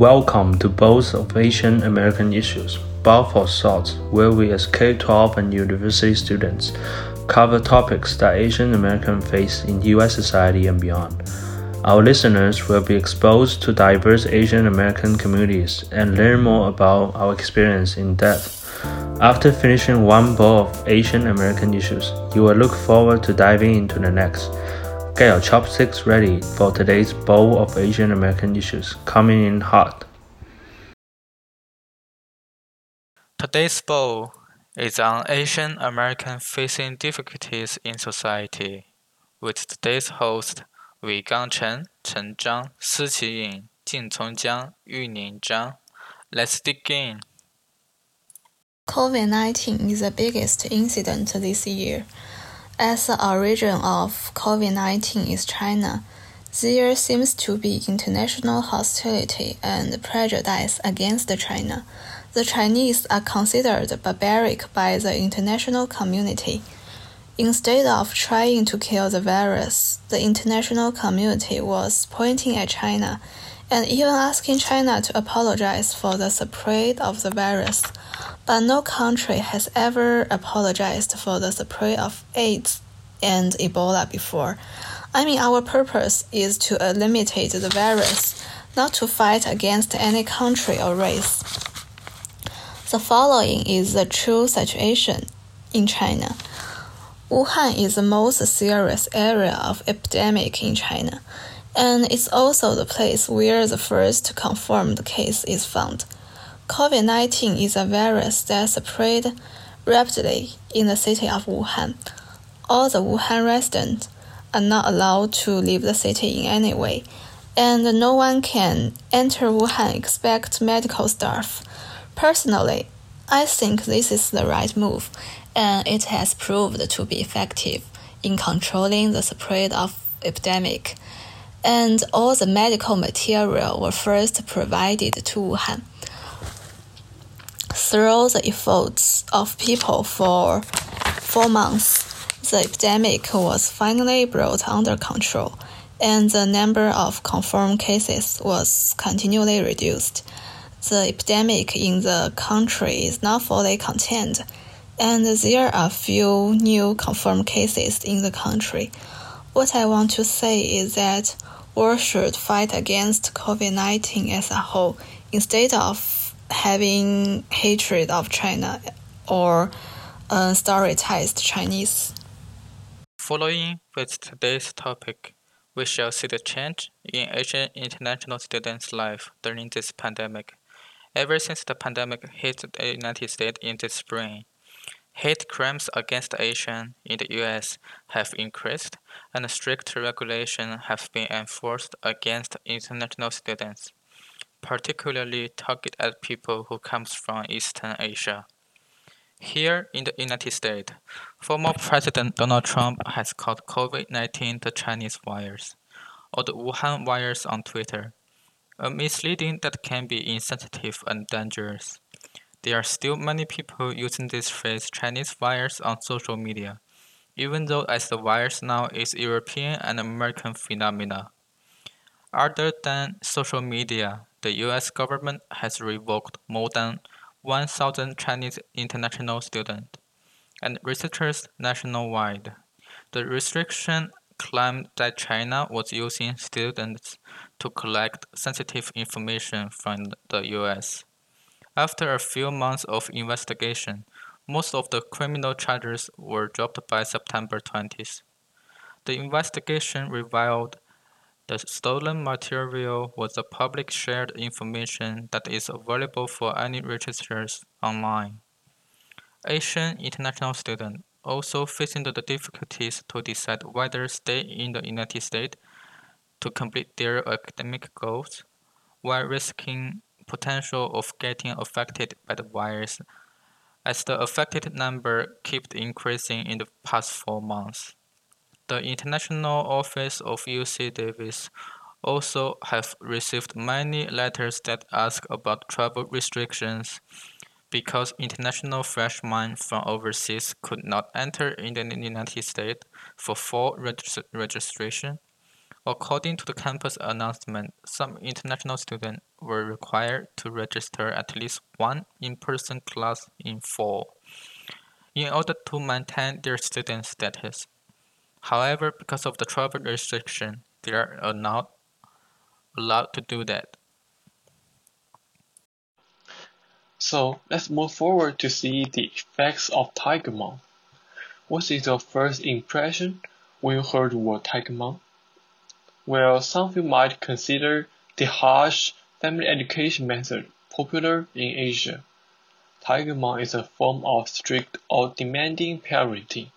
[0.00, 5.36] Welcome to Bowl of Asian American Issues, Bowl for Thoughts, where we as K 12
[5.36, 6.72] and university students
[7.26, 11.30] cover topics that Asian Americans face in US society and beyond.
[11.84, 17.34] Our listeners will be exposed to diverse Asian American communities and learn more about our
[17.34, 18.82] experience in depth.
[19.20, 23.98] After finishing one bowl of Asian American issues, you will look forward to diving into
[23.98, 24.50] the next.
[25.20, 30.06] Get your chopsticks ready for today's bowl of Asian American issues coming in hot.
[33.36, 34.32] Today's bowl
[34.78, 38.94] is on Asian American facing difficulties in society,
[39.42, 40.64] with today's host
[41.02, 45.76] Wei Gang Chen, Chen Zhang, Si Qiying, Jing Congjiang, Yu Ning Zhang.
[46.32, 47.20] Let's dig in.
[48.88, 52.06] COVID 19 is the biggest incident this year.
[52.82, 56.02] As the origin of COVID 19 is China,
[56.62, 61.84] there seems to be international hostility and prejudice against China.
[62.32, 66.62] The Chinese are considered barbaric by the international community.
[67.40, 73.18] Instead of trying to kill the virus, the international community was pointing at China
[73.70, 77.82] and even asking China to apologize for the spread of the virus
[78.44, 82.82] but no country has ever apologized for the spread of AIDS
[83.22, 84.58] and Ebola before.
[85.14, 88.44] I mean, our purpose is to eliminate the virus,
[88.76, 91.42] not to fight against any country or race.
[92.90, 95.26] The following is the true situation
[95.72, 96.34] in China.
[97.30, 101.20] Wuhan is the most serious area of epidemic in China,
[101.76, 106.06] and it's also the place where the first confirmed case is found.
[106.66, 109.38] COVID 19 is a virus that spread
[109.86, 111.94] rapidly in the city of Wuhan.
[112.68, 114.08] All the Wuhan residents
[114.52, 117.04] are not allowed to leave the city in any way,
[117.56, 121.62] and no one can enter Wuhan except medical staff.
[122.16, 122.88] Personally,
[123.30, 125.08] I think this is the right move,
[125.54, 127.84] and it has proved to be effective
[128.22, 130.96] in controlling the spread of epidemic.
[131.64, 135.82] And all the medical material were first provided to Wuhan
[137.90, 140.62] through the efforts of people for
[141.20, 142.04] four months,
[142.48, 145.58] the epidemic was finally brought under control,
[146.00, 150.24] and the number of confirmed cases was continually reduced.
[150.88, 154.44] The epidemic in the country is now fully contained,
[154.98, 158.90] and there are few new confirmed cases in the country.
[159.52, 161.36] What I want to say is that
[161.74, 164.96] we should fight against COVID 19 as a whole
[165.32, 168.80] instead of having hatred of China
[169.28, 169.70] or
[170.30, 172.14] uh, stereotyped Chinese.
[173.18, 175.34] Following with today's topic,
[175.76, 180.54] we shall see the change in Asian international students' life during this pandemic.
[181.14, 184.44] Ever since the pandemic hit the United States in the spring,
[185.12, 187.78] hate crimes against Asians in the US
[188.08, 188.96] have increased,
[189.34, 193.92] and strict regulations have been enforced against international students
[194.60, 198.46] particularly targeted at people who comes from Eastern Asia.
[199.40, 200.92] Here in the United States,
[201.40, 205.76] former President Donald Trump has called COVID-19 the Chinese virus,
[206.36, 208.12] or the Wuhan virus on Twitter,
[208.88, 212.00] misleading that can be insensitive and dangerous.
[212.62, 216.80] There are still many people using this phrase Chinese virus on social media,
[217.36, 221.30] even though as the virus now is European and American phenomena.
[222.32, 227.00] Other than social media, the US government has revoked more than
[227.42, 229.98] 1,000 Chinese international students
[230.62, 232.52] and researchers nationwide.
[233.12, 237.18] The restriction claimed that China was using students
[237.58, 239.98] to collect sensitive information from
[240.30, 241.04] the US.
[241.76, 244.04] After a few months of investigation,
[244.48, 248.22] most of the criminal charges were dropped by September 20th.
[249.04, 250.76] The investigation revealed
[251.46, 258.40] the stolen material was public shared information that is available for any registrars online.
[259.46, 265.56] Asian international students also facing the difficulties to decide whether stay in the United States
[266.40, 268.44] to complete their academic goals
[269.02, 273.00] while risking potential of getting affected by the virus
[273.84, 277.94] as the affected number kept increasing in the past four months.
[278.68, 281.50] The International Office of UC Davis
[282.04, 287.00] also have received many letters that ask about travel restrictions
[287.70, 292.84] because international freshmen from overseas could not enter in the United States
[293.16, 293.76] for fall
[294.32, 295.18] registration.
[295.86, 302.04] According to the campus announcement, some international students were required to register at least one
[302.20, 304.14] in-person class in fall
[305.14, 307.66] in order to maintain their student status.
[308.42, 311.70] However, because of the travel restriction, they are not
[312.78, 313.76] allowed to do that.
[317.02, 320.60] So let's move forward to see the effects of Tiger Mom.
[321.48, 323.22] What is your first impression
[323.62, 325.00] when you heard the word Tiger Mom?
[326.04, 332.04] Well, some people might consider the harsh family education method popular in Asia.
[332.82, 336.50] Tiger Mom is a form of strict or demanding parenting.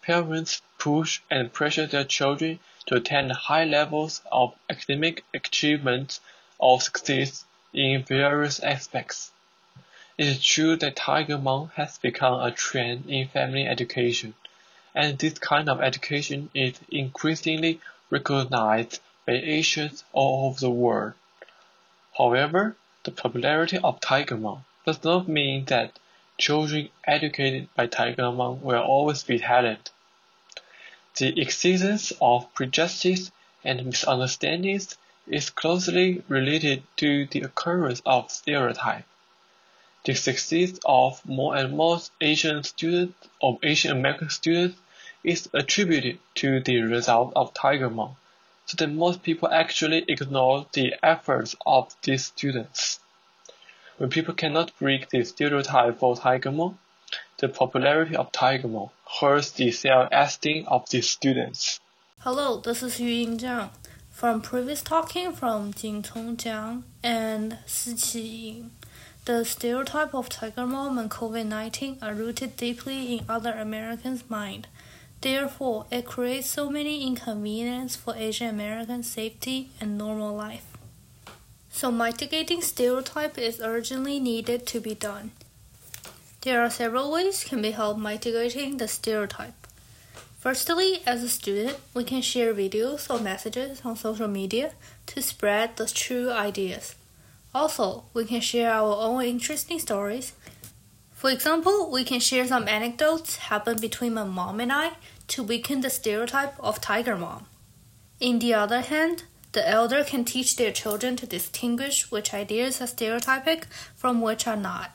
[0.00, 6.20] Parents push and pressure their children to attain high levels of academic achievement
[6.58, 7.44] or success
[7.74, 9.30] in various aspects.
[10.18, 14.34] It is true that Tiger Mom has become a trend in family education,
[14.92, 17.80] and this kind of education is increasingly
[18.10, 21.12] recognized by Asians all over the world.
[22.16, 26.00] However, the popularity of Tiger Mom does not mean that
[26.36, 29.90] children educated by Tiger Mom will always be talented.
[31.14, 33.30] The existence of prejudices
[33.62, 34.98] and misunderstandings
[35.28, 39.06] is closely related to the occurrence of stereotypes.
[40.04, 44.78] The success of more and more Asian students or Asian American students
[45.24, 48.16] is attributed to the result of Tiger Mom,
[48.66, 53.00] so that most people actually ignore the efforts of these students.
[53.98, 56.78] When people cannot break the stereotype for Tiger Mom,
[57.38, 58.90] the popularity of Tiger Mom
[59.20, 61.80] hurts the self-esteem of the students.
[62.20, 63.70] Hello, this is Yu Ying Jiang.
[64.10, 68.70] From previous talking from Jing Cong Jiang and Si Qi Ying.
[69.28, 74.68] The stereotype of Tiger Mom and COVID-19 are rooted deeply in other Americans' mind.
[75.20, 80.64] Therefore, it creates so many inconveniences for Asian American safety and normal life.
[81.70, 85.32] So mitigating stereotype is urgently needed to be done.
[86.40, 89.66] There are several ways can be helped mitigating the stereotype.
[90.40, 94.72] Firstly, as a student, we can share videos or messages on social media
[95.08, 96.94] to spread the true ideas.
[97.60, 100.32] Also, we can share our own interesting stories.
[101.10, 104.92] For example, we can share some anecdotes happened between my mom and I
[105.32, 107.46] to weaken the stereotype of tiger mom.
[108.20, 112.86] In the other hand, the elder can teach their children to distinguish which ideas are
[112.86, 113.64] stereotypic
[113.96, 114.92] from which are not.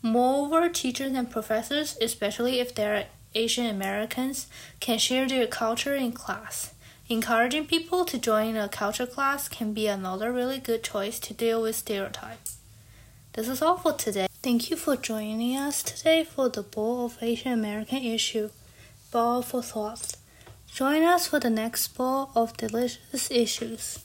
[0.00, 4.46] Moreover, teachers and professors, especially if they're Asian Americans,
[4.78, 6.74] can share their culture in class.
[7.10, 11.62] Encouraging people to join a culture class can be another really good choice to deal
[11.62, 12.58] with stereotypes.
[13.32, 14.26] This is all for today.
[14.42, 18.50] Thank you for joining us today for the Bowl of Asian American issue,
[19.10, 20.18] Bowl for Thoughts.
[20.70, 24.04] Join us for the next Ball of delicious issues.